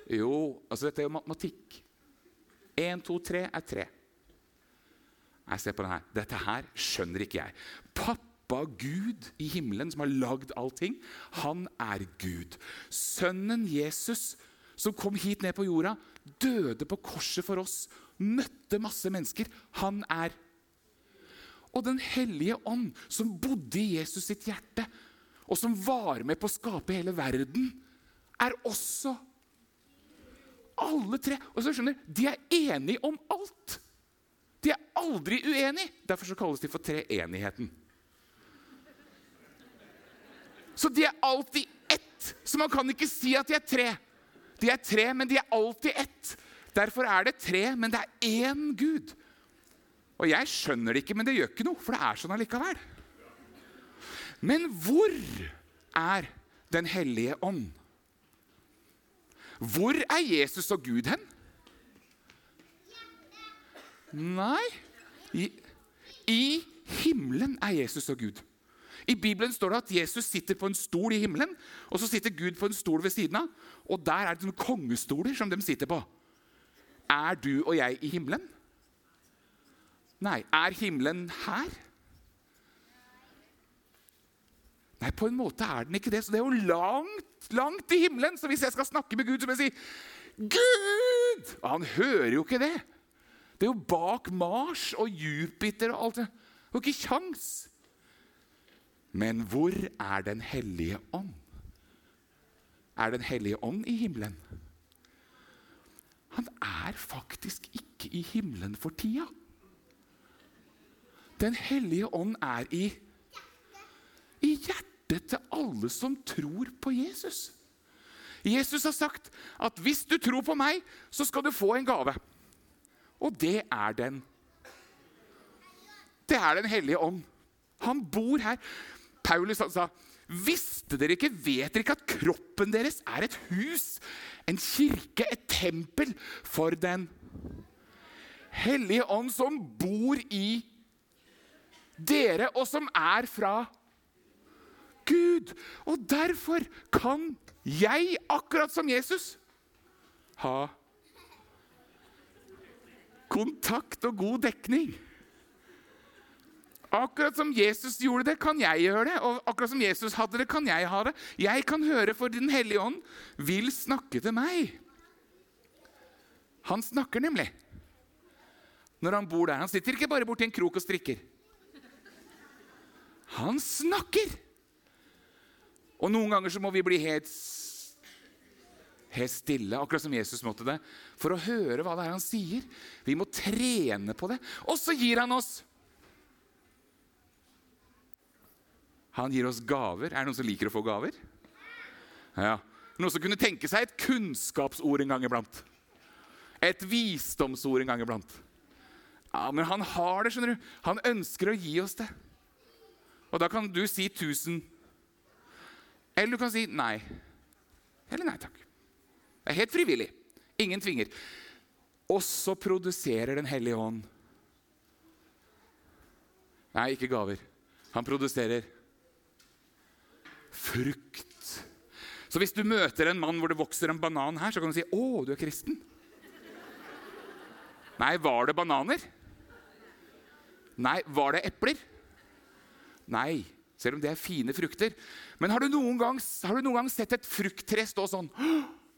Jo, 0.09 0.63
altså 0.71 0.89
dette 0.89 1.03
er 1.03 1.09
jo 1.09 1.15
matematikk. 1.19 1.79
Én, 2.79 3.01
to, 3.05 3.19
tre 3.21 3.45
er 3.49 3.65
tre. 3.67 3.85
Jeg 5.49 5.63
ser 5.63 5.77
på 5.77 5.85
den 5.85 5.93
her. 5.93 6.05
Dette 6.17 6.41
her 6.45 6.69
skjønner 6.77 7.25
ikke 7.25 7.41
jeg. 7.41 7.55
Pappa 7.97 8.63
Gud 8.81 9.31
i 9.41 9.49
himmelen, 9.53 9.91
som 9.93 10.05
har 10.05 10.13
lagd 10.13 10.53
allting, 10.61 10.99
han 11.43 11.67
er 11.81 12.05
Gud. 12.21 12.57
Sønnen 12.93 13.67
Jesus, 13.69 14.37
som 14.79 14.97
kom 14.97 15.17
hit 15.19 15.45
ned 15.45 15.57
på 15.57 15.67
jorda, 15.67 15.97
døde 16.41 16.89
på 16.89 17.01
korset 17.11 17.45
for 17.45 17.61
oss, 17.61 17.87
møtte 18.21 18.81
masse 18.83 19.11
mennesker. 19.13 19.49
Han 19.83 20.05
er 20.09 20.37
Og 21.77 21.85
Den 21.85 21.99
hellige 22.01 22.57
ånd, 22.65 22.95
som 23.13 23.35
bodde 23.39 23.77
i 23.79 23.99
Jesus 23.99 24.25
sitt 24.25 24.47
hjerte, 24.49 24.87
og 25.47 25.59
som 25.61 25.75
var 25.77 26.25
med 26.25 26.41
på 26.41 26.49
å 26.49 26.51
skape 26.51 26.97
hele 26.97 27.13
verden, 27.15 27.69
er 28.41 28.57
også 28.67 29.13
alle 30.85 31.19
tre. 31.23 31.39
Og 31.55 31.63
så 31.65 31.75
skjønner 31.75 31.99
De 32.07 32.27
er 32.31 32.41
enige 32.55 33.03
om 33.07 33.19
alt. 33.33 33.79
De 34.65 34.73
er 34.75 34.81
aldri 34.99 35.41
uenige. 35.47 35.93
Derfor 36.09 36.29
så 36.29 36.37
kalles 36.39 36.63
de 36.63 36.71
for 36.71 36.83
treenigheten. 36.83 37.71
Så 40.79 40.91
de 40.95 41.07
er 41.09 41.17
alltid 41.23 41.67
ett. 41.91 42.35
Så 42.45 42.59
man 42.59 42.71
kan 42.71 42.87
ikke 42.91 43.09
si 43.11 43.35
at 43.39 43.49
de 43.49 43.57
er 43.59 43.65
tre. 43.67 43.89
De 44.59 44.71
er 44.71 44.79
tre, 44.83 45.09
men 45.15 45.31
de 45.31 45.39
er 45.39 45.55
alltid 45.55 45.95
ett. 45.95 46.35
Derfor 46.75 47.07
er 47.07 47.27
det 47.27 47.39
tre, 47.43 47.65
men 47.77 47.91
det 47.91 48.03
er 48.03 48.45
én 48.47 48.71
Gud. 48.79 49.15
Og 50.19 50.31
jeg 50.31 50.51
skjønner 50.51 50.95
det 50.95 51.05
ikke, 51.05 51.17
men 51.19 51.27
det 51.27 51.37
gjør 51.37 51.51
ikke 51.53 51.67
noe, 51.67 51.79
for 51.83 51.95
det 51.95 52.03
er 52.03 52.19
sånn 52.19 52.35
allikevel. 52.35 52.81
Men 54.41 54.69
hvor 54.83 55.15
er 55.99 56.35
Den 56.69 56.85
hellige 56.85 57.33
ånd? 57.41 57.71
Hvor 59.59 59.95
er 59.95 60.23
Jesus 60.23 60.71
og 60.71 60.83
Gud 60.85 61.09
hen? 61.11 61.25
Nei. 64.13 64.65
I, 65.35 65.49
I 66.27 66.61
himmelen 67.03 67.59
er 67.63 67.81
Jesus 67.83 68.09
og 68.09 68.19
Gud. 68.19 68.43
I 69.09 69.15
Bibelen 69.15 69.53
står 69.53 69.69
det 69.69 69.77
at 69.77 69.95
Jesus 69.97 70.25
sitter 70.25 70.55
på 70.55 70.69
en 70.69 70.75
stol 70.75 71.13
i 71.13 71.19
himmelen, 71.19 71.49
og 71.91 72.01
så 72.01 72.07
sitter 72.07 72.31
Gud 72.31 72.59
på 72.61 72.67
en 72.67 72.77
stol 72.77 73.03
ved 73.03 73.11
siden 73.11 73.37
av. 73.41 73.49
Og 73.89 74.01
der 74.07 74.29
er 74.29 74.37
det 74.37 74.45
noen 74.45 74.59
kongestoler 74.59 75.35
som 75.35 75.51
de 75.51 75.61
sitter 75.65 75.89
på. 75.89 76.01
Er 77.11 77.35
du 77.41 77.63
og 77.65 77.77
jeg 77.77 77.99
i 78.05 78.11
himmelen? 78.13 78.43
Nei. 80.21 80.43
Er 80.53 80.77
himmelen 80.77 81.31
her? 81.47 81.71
Nei, 84.99 85.11
på 85.15 85.29
en 85.31 85.37
måte 85.39 85.67
er 85.67 85.87
den 85.87 85.99
ikke 85.99 86.11
det. 86.11 86.25
Så 86.25 86.35
det 86.35 86.41
er 86.41 86.47
jo 86.47 86.67
langt, 86.71 87.51
langt 87.55 87.95
i 87.95 88.03
himmelen. 88.07 88.39
Så 88.39 88.51
hvis 88.51 88.65
jeg 88.67 88.75
skal 88.75 88.89
snakke 88.89 89.17
med 89.17 89.29
Gud, 89.29 89.39
så 89.39 89.47
må 89.47 89.55
jeg 89.55 89.69
si 89.69 89.77
Gud! 90.39 91.55
Og 91.63 91.71
han 91.71 91.87
hører 91.97 92.33
jo 92.35 92.45
ikke 92.45 92.61
det. 92.63 92.75
Det 93.59 93.67
er 93.67 93.73
jo 93.73 93.87
bak 93.91 94.31
Mars 94.31 94.93
og 94.99 95.11
Jupiter 95.11 95.93
og 95.95 96.05
alt 96.05 96.21
det. 96.23 96.27
Det 96.29 96.75
er 96.75 96.79
jo 96.79 96.83
ikke 96.85 97.01
kjangs. 97.09 97.47
Men 99.13 99.41
hvor 99.41 99.75
er 99.99 100.21
Den 100.23 100.41
hellige 100.41 100.99
ånd? 101.13 101.31
Er 102.97 103.11
Den 103.11 103.21
hellige 103.21 103.65
ånd 103.65 103.87
i 103.87 103.97
himmelen? 103.97 104.37
Han 106.29 106.49
er 106.63 106.93
faktisk 106.93 107.69
ikke 107.75 108.15
i 108.15 108.23
himmelen 108.23 108.77
for 108.77 108.91
tida. 108.91 109.27
Den 111.41 111.55
hellige 111.55 112.15
ånd 112.15 112.37
er 112.43 112.65
i, 112.71 112.85
i 114.43 114.55
hjertet 114.55 114.88
til 115.25 115.41
alle 115.55 115.91
som 115.93 116.17
tror 116.27 116.71
på 116.81 116.93
Jesus. 116.95 117.49
Jesus 118.47 118.85
har 118.87 118.95
sagt 118.95 119.31
at 119.61 119.81
hvis 119.83 120.05
du 120.09 120.17
tror 120.19 120.45
på 120.47 120.57
meg, 120.59 120.83
så 121.11 121.27
skal 121.27 121.45
du 121.45 121.51
få 121.55 121.75
en 121.77 121.87
gave. 121.89 122.15
Og 123.19 123.35
det 123.41 123.63
er 123.67 123.97
den. 123.99 124.23
Det 126.29 126.37
er 126.37 126.55
Den 126.55 126.69
hellige 126.71 126.99
ånd. 126.99 127.23
Han 127.81 128.05
bor 128.05 128.39
her. 128.39 128.57
Paulus 129.25 129.59
sa 129.59 129.89
Visste 130.29 130.99
dere 131.01 131.17
ikke, 131.17 131.31
vet 131.33 131.73
dere 131.73 131.81
ikke 131.87 131.95
at 131.97 132.09
kroppen 132.21 132.73
deres 132.73 133.01
er 133.09 133.25
et 133.25 133.37
hus, 133.49 133.97
en 134.45 134.59
kirke, 134.61 135.25
et 135.25 135.47
tempel 135.49 136.13
for 136.45 136.77
Den 136.77 137.09
hellige 138.53 139.07
ånd, 139.09 139.31
som 139.33 139.57
bor 139.81 140.21
i 140.29 140.61
dere, 141.97 142.51
og 142.53 142.69
som 142.69 142.91
er 142.93 143.25
fra 143.27 143.65
Gud. 145.09 145.53
Og 145.89 146.01
derfor 146.09 146.65
kan 146.95 147.33
jeg, 147.65 148.17
akkurat 148.29 148.73
som 148.73 148.89
Jesus, 148.89 149.37
ha 150.45 150.69
kontakt 153.29 154.05
og 154.09 154.17
god 154.17 154.43
dekning. 154.49 154.93
Akkurat 156.89 157.37
som 157.37 157.51
Jesus 157.53 157.99
gjorde 158.01 158.31
det, 158.31 158.39
kan 158.41 158.57
jeg 158.61 158.87
gjøre 158.87 159.05
det. 159.11 159.17
Og 159.21 159.43
akkurat 159.45 159.73
som 159.75 159.83
Jesus 159.83 160.17
hadde 160.17 160.41
det, 160.41 160.49
kan 160.49 160.65
jeg 160.69 160.89
ha 160.89 161.03
det. 161.05 161.15
Jeg 161.37 161.67
kan 161.69 161.85
høre, 161.85 162.15
for 162.17 162.33
Den 162.33 162.49
hellige 162.49 162.81
ånd 162.81 163.03
vil 163.37 163.69
snakke 163.73 164.23
til 164.25 164.33
meg. 164.33 164.79
Han 166.69 166.85
snakker 166.85 167.21
nemlig 167.25 167.49
når 169.05 169.15
han 169.15 169.29
bor 169.31 169.47
der. 169.47 169.61
Han 169.61 169.71
sitter 169.71 169.95
ikke 169.95 170.09
bare 170.11 170.27
borti 170.27 170.47
en 170.47 170.53
krok 170.55 170.81
og 170.81 170.83
strikker. 170.83 171.21
Han 173.39 173.61
snakker! 173.61 174.48
Og 175.99 176.13
noen 176.13 176.31
ganger 176.31 176.53
så 176.55 176.63
må 176.63 176.71
vi 176.75 176.85
bli 176.87 176.99
helt, 177.03 177.31
helt 179.15 179.33
stille, 179.33 179.79
akkurat 179.79 180.05
som 180.05 180.15
Jesus 180.15 180.45
måtte 180.47 180.67
det, 180.67 180.77
for 181.19 181.35
å 181.35 181.41
høre 181.43 181.83
hva 181.83 181.97
det 181.99 182.07
er 182.07 182.15
han 182.15 182.23
sier. 182.23 182.67
Vi 183.07 183.17
må 183.19 183.27
trene 183.27 184.15
på 184.15 184.31
det. 184.31 184.39
Og 184.71 184.79
så 184.79 184.95
gir 184.97 185.23
han 185.23 185.35
oss 185.39 185.59
Han 189.19 189.33
gir 189.35 189.49
oss 189.49 189.59
gaver. 189.67 190.13
Er 190.13 190.23
det 190.23 190.29
noen 190.29 190.37
som 190.39 190.47
liker 190.47 190.69
å 190.69 190.71
få 190.71 190.79
gaver? 190.87 191.17
Ja. 192.39 192.53
Noen 193.03 193.11
som 193.11 193.23
kunne 193.23 193.39
tenke 193.41 193.67
seg 193.67 193.89
et 193.89 193.97
kunnskapsord 193.99 195.03
en 195.03 195.11
gang 195.11 195.25
iblant. 195.27 195.63
Et 196.63 196.85
visdomsord 196.87 197.83
en 197.83 197.91
gang 197.91 198.05
iblant. 198.05 198.37
Ja, 199.33 199.51
Men 199.51 199.67
han 199.67 199.83
har 199.83 200.23
det, 200.23 200.33
skjønner 200.35 200.55
du. 200.55 200.69
Han 200.87 201.03
ønsker 201.07 201.51
å 201.51 201.57
gi 201.59 201.75
oss 201.83 201.99
det. 201.99 202.07
Og 203.33 203.43
da 203.43 203.49
kan 203.51 203.67
du 203.67 203.83
si 203.91 204.07
1000. 204.07 204.63
Eller 206.19 206.35
du 206.35 206.41
kan 206.41 206.51
si 206.51 206.67
nei. 206.67 206.97
Eller 208.11 208.27
nei 208.27 208.39
takk. 208.43 208.57
Det 208.59 209.53
er 209.55 209.61
helt 209.61 209.75
frivillig. 209.75 210.09
Ingen 210.59 210.83
tvinger. 210.83 211.13
Og 212.11 212.23
så 212.25 212.55
produserer 212.59 213.37
Den 213.37 213.49
hellige 213.49 213.77
ånd 213.77 214.07
Nei, 216.73 216.93
ikke 216.95 217.09
gaver. 217.11 217.41
Han 217.95 218.07
produserer 218.07 218.67
frukt. 220.55 221.47
Så 222.29 222.39
hvis 222.39 222.53
du 222.55 222.61
møter 222.63 223.09
en 223.11 223.19
mann 223.19 223.39
hvor 223.41 223.51
det 223.51 223.59
vokser 223.59 223.91
en 223.91 223.99
banan 223.99 224.39
her, 224.39 224.53
så 224.53 224.61
kan 224.61 224.71
du 224.71 224.77
si 224.77 224.85
'Å, 224.85 225.25
du 225.27 225.33
er 225.33 225.41
kristen'. 225.41 225.79
Nei, 227.99 228.15
var 228.23 228.47
det 228.47 228.55
bananer? 228.55 229.03
Nei, 230.77 231.01
var 231.07 231.35
det 231.35 231.47
epler? 231.49 231.81
Nei, 233.11 233.43
selv 233.79 233.99
om 233.99 234.03
det 234.03 234.11
er 234.11 234.19
fine 234.19 234.55
frukter. 234.57 234.97
Men 235.39 235.55
har 235.55 235.63
du 235.63 235.71
noen 235.71 235.99
gang, 236.01 236.19
du 236.19 236.63
noen 236.67 236.81
gang 236.81 236.91
sett 236.93 237.15
et 237.15 237.27
frukttre 237.27 237.87
stå 237.87 238.09
sånn 238.11 238.31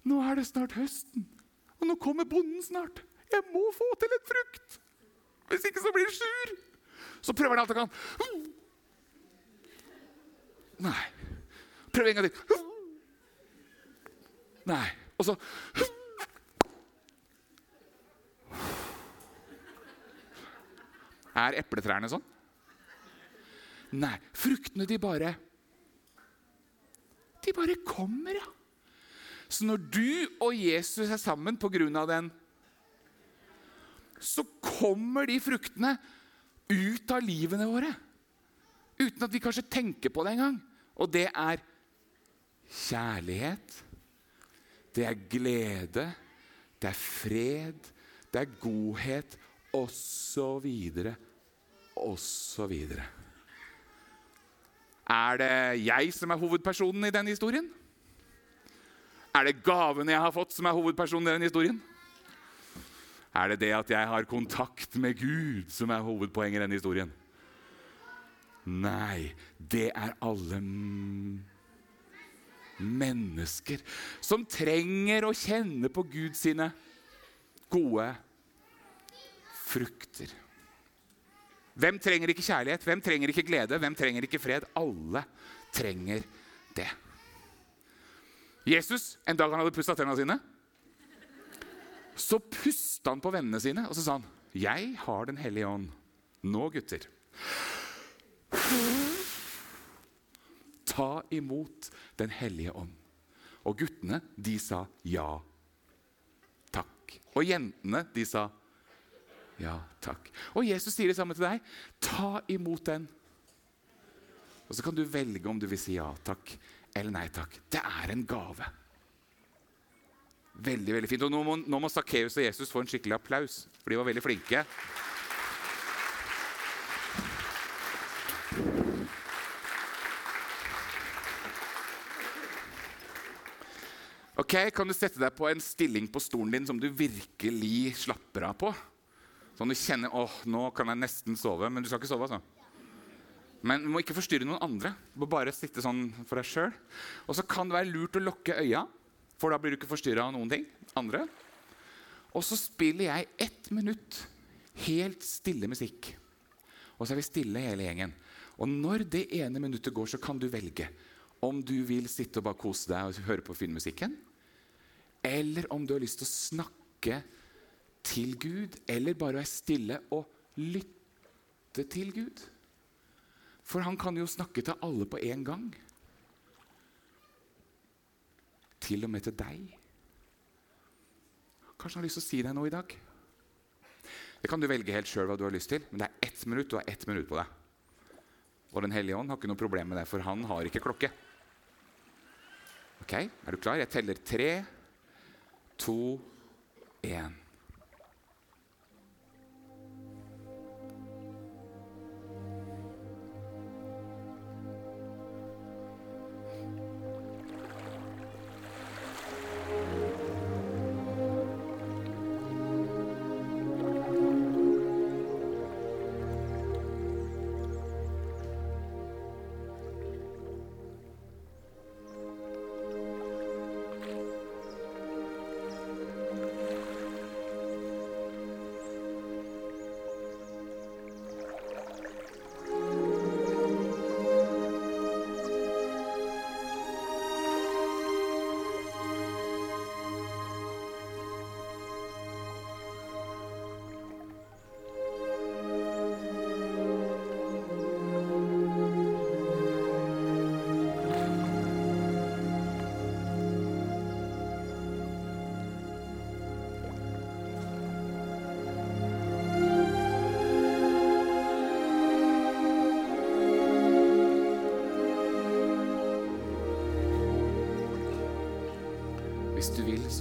Nå 0.09 0.17
er 0.25 0.39
det 0.39 0.47
snart 0.49 0.73
høsten, 0.79 1.27
og 1.77 1.91
nå 1.91 1.99
kommer 2.01 2.25
bonden 2.25 2.63
snart. 2.65 3.03
Jeg 3.31 3.45
må 3.53 3.67
få 3.77 3.91
til 4.01 4.17
en 4.17 4.25
frukt. 4.27 4.79
Hvis 5.51 5.67
ikke 5.69 5.83
så 5.85 5.93
blir 5.93 6.09
det 6.09 6.17
sur. 6.17 6.55
Så 7.21 7.35
prøver 7.37 7.59
han 7.59 7.63
alt 7.63 7.75
han 7.77 7.85
kan. 7.85 8.49
Nei. 10.89 11.05
Prøv 11.93 12.09
en 12.09 12.17
gang 12.17 12.31
til. 12.31 12.67
Nei. 14.71 14.87
Og 15.21 15.29
så 15.29 15.37
Er 21.41 21.57
epletrærne 21.61 22.09
sånn? 22.11 22.25
Nei. 23.99 24.17
Fruktene, 24.37 24.87
de 24.87 24.99
bare 25.03 25.35
De 27.41 27.55
bare 27.57 27.79
kommer, 27.87 28.37
ja. 28.37 28.49
Så 29.51 29.67
når 29.67 29.81
du 29.91 30.11
og 30.45 30.55
Jesus 30.55 31.11
er 31.11 31.19
sammen 31.19 31.57
av 31.99 32.07
den, 32.07 32.31
så 34.21 34.45
kommer 34.61 35.27
de 35.27 35.41
fruktene 35.41 35.97
ut 36.71 37.11
av 37.11 37.25
livene 37.25 37.67
våre. 37.67 37.91
Uten 39.01 39.25
at 39.25 39.33
vi 39.33 39.41
kanskje 39.41 39.67
tenker 39.67 40.13
på 40.13 40.23
det 40.23 40.37
engang. 40.37 40.61
Og 41.01 41.11
det 41.11 41.27
er 41.33 41.63
kjærlighet, 42.71 43.81
det 44.95 45.07
er 45.09 45.25
glede, 45.33 46.07
det 46.79 46.93
er 46.93 47.01
fred, 47.01 47.91
det 48.31 48.45
er 48.45 48.59
godhet, 48.61 49.39
Og 49.73 49.91
så 49.91 50.59
videre. 50.59 51.17
Og 51.97 52.19
så 52.19 52.67
osv. 52.67 53.20
Er 55.11 55.41
det 55.41 55.53
jeg 55.83 56.13
som 56.15 56.31
er 56.31 56.39
hovedpersonen 56.39 57.09
i 57.09 57.15
denne 57.15 57.35
historien? 57.35 57.67
Er 59.35 59.47
det 59.47 59.63
gavene 59.67 60.13
jeg 60.15 60.23
har 60.23 60.35
fått, 60.35 60.55
som 60.55 60.67
er 60.67 60.77
hovedpersonen 60.77 61.29
i 61.29 61.35
denne 61.35 61.49
historien? 61.49 61.81
Er 63.35 63.53
det 63.53 63.61
det 63.63 63.73
at 63.75 63.91
jeg 63.91 64.11
har 64.11 64.27
kontakt 64.27 64.97
med 64.99 65.19
Gud, 65.19 65.71
som 65.71 65.91
er 65.91 66.03
hovedpoenget 66.03 66.59
i 66.59 66.63
denne 66.65 66.79
historien? 66.79 67.11
Nei, 68.67 69.33
det 69.59 69.89
er 69.95 70.17
alle 70.23 70.59
mennesker 72.81 73.83
som 74.25 74.45
trenger 74.49 75.27
å 75.27 75.37
kjenne 75.37 75.91
på 75.93 76.05
Gud 76.11 76.39
sine 76.39 76.71
gode 77.71 78.09
frukter. 79.71 80.33
Hvem 81.75 81.99
trenger 82.03 82.33
ikke 82.33 82.45
kjærlighet? 82.45 82.85
Hvem 82.85 83.03
trenger 83.05 83.33
ikke 83.33 83.47
glede? 83.47 83.79
Hvem 83.79 83.95
trenger 83.95 84.27
ikke 84.27 84.43
fred? 84.43 84.67
Alle 84.77 85.25
trenger 85.75 86.25
det. 86.77 86.89
Jesus, 88.67 89.17
en 89.29 89.39
dag 89.39 89.51
han 89.51 89.63
hadde 89.63 89.75
pussa 89.75 89.95
tennene 89.97 90.19
sine, 90.19 90.37
så 92.21 92.37
pusta 92.39 93.15
han 93.15 93.23
på 93.23 93.33
vennene 93.33 93.61
sine 93.63 93.87
og 93.89 93.97
så 93.97 94.05
sa 94.05 94.19
han, 94.19 94.27
'Jeg 94.53 94.97
har 94.99 95.25
Den 95.27 95.37
hellige 95.39 95.67
ånd. 95.67 95.89
Nå, 96.43 96.71
gutter, 96.71 97.07
ta 100.85 101.23
imot 101.31 101.91
Den 102.19 102.31
hellige 102.31 102.73
ånd.' 102.73 102.97
Og 103.65 103.79
guttene, 103.79 104.21
de 104.37 104.59
sa 104.59 104.87
ja. 105.05 105.39
Takk. 106.73 107.21
Og 107.37 107.45
jentene, 107.45 108.07
de 108.15 108.25
sa 108.25 108.49
ja, 109.61 109.77
takk. 110.01 110.31
Og 110.57 110.65
Jesus 110.65 110.95
sier 110.97 111.11
det 111.11 111.19
samme 111.19 111.37
til 111.37 111.45
deg. 111.45 111.65
Ta 112.03 112.41
imot 112.49 112.85
den. 112.89 113.07
Og 114.71 114.77
så 114.77 114.85
kan 114.87 114.95
du 114.95 115.03
velge 115.05 115.49
om 115.51 115.59
du 115.61 115.67
vil 115.69 115.81
si 115.81 115.97
ja 115.99 116.09
takk 116.25 116.55
eller 116.97 117.13
nei 117.15 117.27
takk. 117.35 117.59
Det 117.71 117.83
er 117.83 118.13
en 118.15 118.25
gave. 118.27 118.67
Veldig, 120.61 120.95
veldig 120.97 121.11
fint. 121.11 121.25
Og 121.27 121.33
nå 121.33 121.43
må, 121.47 121.57
nå 121.61 121.81
må 121.81 121.91
Sakkeus 121.93 122.37
og 122.39 122.45
Jesus 122.45 122.73
få 122.73 122.83
en 122.83 122.91
skikkelig 122.91 123.17
applaus, 123.17 123.63
for 123.81 123.93
de 123.93 124.01
var 124.01 124.09
veldig 124.11 124.25
flinke. 124.25 124.65
Ok, 134.41 134.57
Kan 134.75 134.89
du 134.89 134.97
sette 134.97 135.21
deg 135.21 135.35
på 135.37 135.47
en 135.51 135.61
stilling 135.63 136.09
på 136.11 136.23
stolen 136.23 136.55
din 136.55 136.67
som 136.69 136.79
du 136.81 136.89
virkelig 136.89 137.99
slapper 138.01 138.49
av 138.49 138.57
på? 138.59 138.73
Sånn 139.61 139.69
du 139.69 139.77
kjenner 139.77 140.15
åh, 140.17 140.39
nå 140.49 140.71
kan 140.73 140.89
jeg 140.89 140.97
nesten 141.03 141.35
sove, 141.37 141.69
men 141.69 141.85
du 141.85 141.89
skal 141.91 142.01
ikke 142.01 142.09
sove. 142.09 142.25
altså. 142.25 142.41
Men 143.61 143.83
du 143.85 143.91
må 143.93 144.01
ikke 144.01 144.17
forstyrre 144.17 144.47
noen 144.49 144.63
andre. 144.65 144.95
Du 145.13 145.21
må 145.21 145.27
bare 145.29 145.53
sitte 145.53 145.85
sånn 145.85 146.07
for 146.25 146.41
deg 146.41 146.49
sjøl. 146.49 146.71
Og 147.29 147.37
så 147.37 147.45
kan 147.45 147.69
det 147.69 147.77
være 147.77 147.91
lurt 147.91 148.17
å 148.17 148.23
lukke 148.25 148.57
øya, 148.57 148.87
for 149.37 149.53
da 149.53 149.59
blir 149.61 149.75
du 149.75 149.77
ikke 149.77 149.91
forstyrra 149.91 150.25
av 150.25 150.33
noen 150.33 150.49
ting. 150.49 150.65
andre. 150.97 151.27
Og 152.33 152.41
så 152.47 152.57
spiller 152.57 153.11
jeg 153.11 153.29
ett 153.37 153.69
minutt 153.71 154.23
helt 154.87 155.29
stille 155.29 155.69
musikk. 155.69 156.09
Og 156.97 157.05
så 157.05 157.13
er 157.13 157.21
vi 157.21 157.27
stille 157.29 157.61
hele 157.67 157.85
gjengen. 157.85 158.15
Og 158.57 158.69
når 158.69 159.05
det 159.13 159.27
ene 159.43 159.61
minuttet 159.61 159.93
går, 159.93 160.09
så 160.09 160.21
kan 160.25 160.41
du 160.41 160.49
velge 160.49 160.89
om 161.45 161.61
du 161.61 161.83
vil 161.85 162.09
sitte 162.09 162.41
og 162.41 162.49
bare 162.49 162.61
kose 162.65 162.89
deg 162.89 163.13
og 163.13 163.29
høre 163.29 163.45
på 163.45 163.57
filmmusikken, 163.57 164.17
eller 165.25 165.69
om 165.73 165.85
du 165.85 165.95
har 165.95 166.01
lyst 166.01 166.21
til 166.21 166.29
å 166.29 166.33
snakke 166.33 167.21
til 168.05 168.37
Gud, 168.41 168.79
eller 168.89 169.15
bare 169.19 169.41
være 169.41 169.49
stille 169.49 170.01
og 170.11 170.29
lytte 170.57 171.85
til 171.91 172.13
Gud. 172.15 172.43
For 173.63 173.85
han 173.87 173.99
kan 174.01 174.17
jo 174.19 174.27
snakke 174.27 174.65
til 174.67 174.79
alle 174.83 175.07
på 175.07 175.21
en 175.23 175.45
gang. 175.45 175.69
Til 178.81 179.05
og 179.07 179.13
med 179.13 179.21
til 179.27 179.37
deg. 179.39 179.77
Kanskje 181.81 181.97
han 181.97 182.03
har 182.03 182.09
lyst 182.09 182.19
til 182.19 182.25
å 182.25 182.29
si 182.29 182.43
deg 182.45 182.57
noe 182.57 182.69
i 182.69 182.75
dag? 182.75 182.97
Det 184.41 184.49
kan 184.49 184.61
du 184.61 184.67
velge 184.69 184.95
helt 184.95 185.09
sjøl 185.09 185.29
hva 185.29 185.37
du 185.37 185.45
har 185.45 185.55
lyst 185.55 185.71
til, 185.73 185.85
men 185.91 186.03
det 186.03 186.09
er 186.09 186.29
ett 186.29 186.47
minutt. 186.49 186.71
Du 186.71 186.79
har 186.81 186.89
ett 186.89 187.07
minutt 187.09 187.29
på 187.29 187.39
deg. 187.39 187.57
Og 188.71 188.83
Den 188.83 188.95
hellige 188.95 189.17
ånd 189.19 189.31
har 189.31 189.39
ikke 189.39 189.51
noe 189.51 189.61
problem 189.61 189.91
med 189.93 190.01
det, 190.01 190.07
for 190.09 190.25
han 190.25 190.45
har 190.49 190.69
ikke 190.69 190.83
klokke. 190.85 191.11
Ok, 193.03 193.13
Er 193.13 193.51
du 193.53 193.57
klar? 193.59 193.81
Jeg 193.81 193.91
teller 193.91 194.15
tre, 194.15 194.51
to, 195.81 196.21
én. 197.03 197.40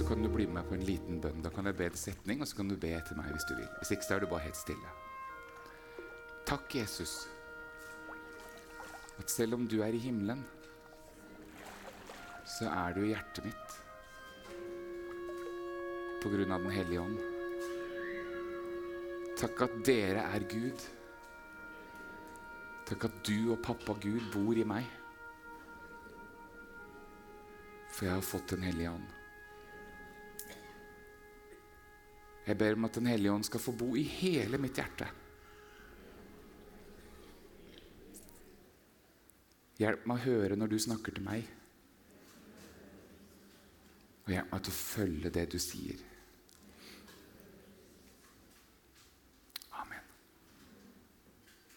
Så 0.00 0.06
kan 0.08 0.22
du 0.22 0.30
bli 0.32 0.46
med 0.46 0.54
meg 0.56 0.68
på 0.70 0.76
en 0.78 0.84
liten 0.88 1.18
bønn. 1.20 1.42
Da 1.44 1.50
kan 1.52 1.66
jeg 1.68 1.76
be 1.76 1.84
en 1.90 1.98
setning, 2.00 2.40
og 2.40 2.48
så 2.48 2.56
kan 2.56 2.70
du 2.70 2.76
be 2.80 2.94
etter 2.96 3.18
meg 3.18 3.26
hvis 3.34 3.44
du 3.50 3.52
vil. 3.52 3.66
Hvis 3.82 3.90
ikke, 3.92 4.06
så 4.06 4.14
er 4.14 4.22
du 4.22 4.30
bare 4.30 4.46
helt 4.46 4.56
stille. 4.56 4.92
Takk, 6.48 6.72
Jesus, 6.78 7.28
at 9.20 9.28
selv 9.28 9.58
om 9.58 9.66
du 9.68 9.82
er 9.84 9.92
i 9.92 10.00
himmelen, 10.00 10.40
så 12.48 12.70
er 12.72 12.96
du 12.96 13.02
i 13.02 13.10
hjertet 13.10 13.44
mitt 13.50 13.76
på 16.24 16.32
grunn 16.32 16.56
av 16.56 16.64
Den 16.64 16.74
hellige 16.78 17.04
ånd. 17.04 17.20
Takk 19.36 19.66
at 19.68 19.78
dere 19.84 20.24
er 20.32 20.48
Gud. 20.48 20.88
Takk 22.88 23.08
at 23.12 23.22
du 23.28 23.52
og 23.52 23.60
pappa 23.68 24.00
Gud 24.00 24.32
bor 24.32 24.56
i 24.56 24.64
meg. 24.64 24.88
For 27.92 28.08
jeg 28.08 28.16
har 28.16 28.30
fått 28.32 28.56
Den 28.56 28.64
hellige 28.64 28.96
ånd. 28.96 29.19
Jeg 32.50 32.58
ber 32.58 32.74
om 32.74 32.86
at 32.88 32.96
Den 32.98 33.06
hellige 33.06 33.32
ånd 33.32 33.46
skal 33.46 33.62
få 33.62 33.72
bo 33.78 33.92
i 33.94 34.02
hele 34.02 34.58
mitt 34.58 34.78
hjerte. 34.80 35.06
Hjelp 39.80 40.02
meg 40.10 40.18
å 40.18 40.24
høre 40.26 40.58
når 40.58 40.72
du 40.72 40.78
snakker 40.82 41.14
til 41.14 41.24
meg. 41.24 41.46
Og 44.26 44.34
hjelp 44.34 44.50
meg 44.50 44.64
til 44.66 44.74
å 44.74 44.80
følge 44.80 45.32
det 45.38 45.46
du 45.54 45.60
sier. 45.62 46.02